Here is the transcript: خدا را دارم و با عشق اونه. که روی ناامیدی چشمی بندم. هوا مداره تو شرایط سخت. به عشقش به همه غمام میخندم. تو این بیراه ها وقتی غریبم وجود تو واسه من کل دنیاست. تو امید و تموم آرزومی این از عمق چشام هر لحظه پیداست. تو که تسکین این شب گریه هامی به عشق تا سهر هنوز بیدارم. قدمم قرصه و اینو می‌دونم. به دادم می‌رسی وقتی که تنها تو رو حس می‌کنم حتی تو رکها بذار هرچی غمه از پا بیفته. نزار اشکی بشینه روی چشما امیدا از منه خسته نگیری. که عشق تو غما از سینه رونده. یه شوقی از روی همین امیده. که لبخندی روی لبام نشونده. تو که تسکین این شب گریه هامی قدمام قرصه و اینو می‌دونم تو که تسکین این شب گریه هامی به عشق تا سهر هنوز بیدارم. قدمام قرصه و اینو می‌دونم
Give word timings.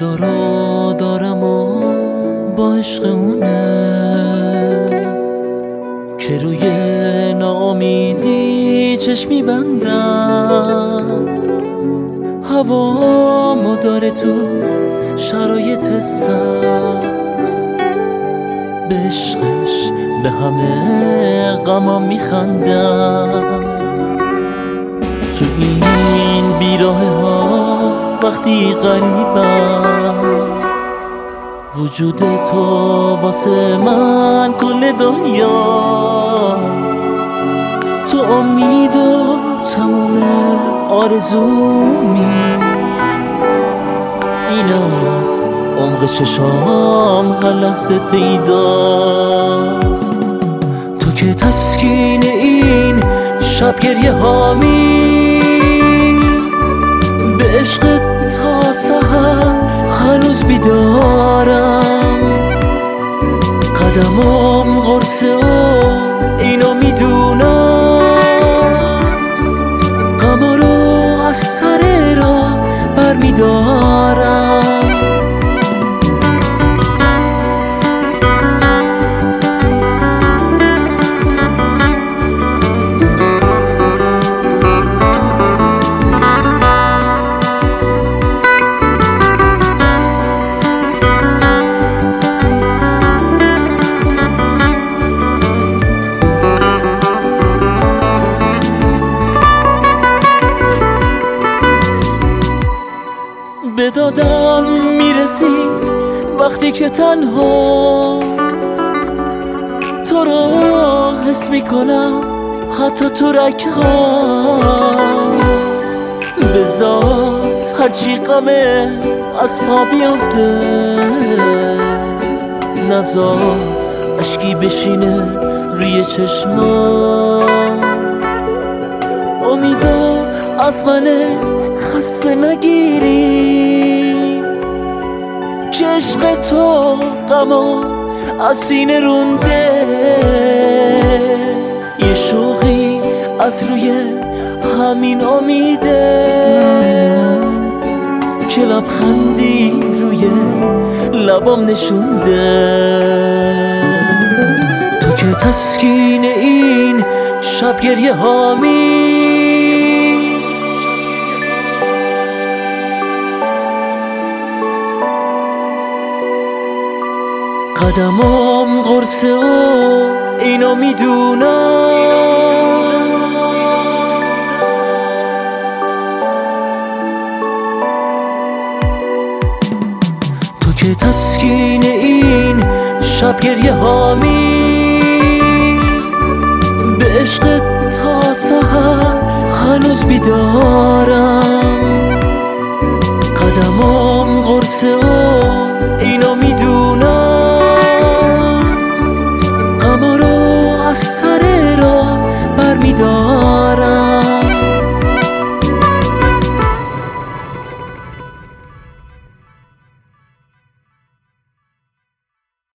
خدا 0.00 0.16
را 0.16 0.92
دارم 0.92 1.44
و 1.44 1.80
با 2.56 2.74
عشق 2.74 3.04
اونه. 3.04 4.86
که 6.18 6.38
روی 6.38 6.58
ناامیدی 7.34 8.96
چشمی 8.96 9.42
بندم. 9.42 11.26
هوا 12.50 13.54
مداره 13.54 14.10
تو 14.10 14.32
شرایط 15.16 15.98
سخت. 15.98 17.06
به 18.88 18.94
عشقش 18.94 19.90
به 20.22 20.30
همه 20.30 21.56
غمام 21.66 22.02
میخندم. 22.02 23.60
تو 25.38 25.44
این 25.58 26.58
بیراه 26.58 26.96
ها 26.96 27.70
وقتی 28.22 28.74
غریبم 28.74 29.59
وجود 31.90 32.22
تو 32.50 32.62
واسه 33.22 33.76
من 33.76 34.52
کل 34.52 34.92
دنیاست. 34.92 36.28
تو 38.10 38.18
امید 38.32 38.96
و 38.96 39.36
تموم 39.76 40.22
آرزومی 40.90 42.26
این 44.50 44.72
از 45.18 45.50
عمق 45.78 46.06
چشام 46.06 47.32
هر 47.42 47.52
لحظه 47.52 47.98
پیداست. 47.98 49.40
تو 51.00 51.12
که 51.12 51.34
تسکین 51.34 52.22
این 52.22 53.02
شب 53.40 53.80
گریه 53.80 54.12
هامی 54.12 55.40
به 57.38 57.44
عشق 57.44 57.98
تا 58.28 58.72
سهر 58.72 59.70
هنوز 60.00 60.44
بیدارم. 60.44 61.79
قدمم 63.90 64.80
قرصه 64.80 65.36
و 65.36 65.44
اینو 66.38 66.74
می‌دونم. 66.74 67.59
به 103.90 103.96
دادم 103.96 104.64
می‌رسی 104.98 105.68
وقتی 106.38 106.72
که 106.72 106.88
تنها 106.88 108.20
تو 110.08 110.24
رو 110.24 110.50
حس 111.26 111.50
می‌کنم 111.50 112.20
حتی 112.80 113.08
تو 113.08 113.32
رکها 113.32 114.60
بذار 116.54 117.04
هرچی 117.80 118.16
غمه 118.16 118.98
از 119.42 119.60
پا 119.60 119.84
بیفته. 119.84 120.60
نزار 122.90 123.38
اشکی 124.20 124.54
بشینه 124.54 125.38
روی 125.74 126.04
چشما 126.04 127.44
امیدا 129.52 130.24
از 130.60 130.84
منه 130.84 131.36
خسته 131.80 132.34
نگیری. 132.34 133.79
که 135.80 135.86
عشق 135.86 136.34
تو 136.34 136.96
غما 137.28 137.84
از 138.50 138.58
سینه 138.58 139.00
رونده. 139.00 139.70
یه 141.98 142.14
شوقی 142.14 143.00
از 143.40 143.62
روی 143.62 143.92
همین 144.80 145.24
امیده. 145.24 146.30
که 148.48 148.60
لبخندی 148.60 149.84
روی 150.00 150.24
لبام 151.12 151.64
نشونده. 151.64 152.70
تو 155.00 155.12
که 155.12 155.26
تسکین 155.26 156.24
این 156.24 157.04
شب 157.40 157.80
گریه 157.80 158.14
هامی 158.14 159.29
قدمام 167.80 168.82
قرصه 168.82 169.34
و 169.34 169.40
اینو 170.40 170.74
می‌دونم 170.74 171.80
تو 180.60 180.72
که 180.72 180.94
تسکین 180.94 181.82
این 181.82 182.64
شب 183.02 183.40
گریه 183.40 183.72
هامی 183.72 185.00
به 186.98 187.04
عشق 187.04 187.58
تا 187.88 188.34
سهر 188.34 189.16
هنوز 189.64 190.04
بیدارم. 190.04 191.40
قدمام 193.40 194.42
قرصه 194.42 194.96
و 194.96 194.98
اینو 194.98 195.06
می‌دونم 195.06 195.09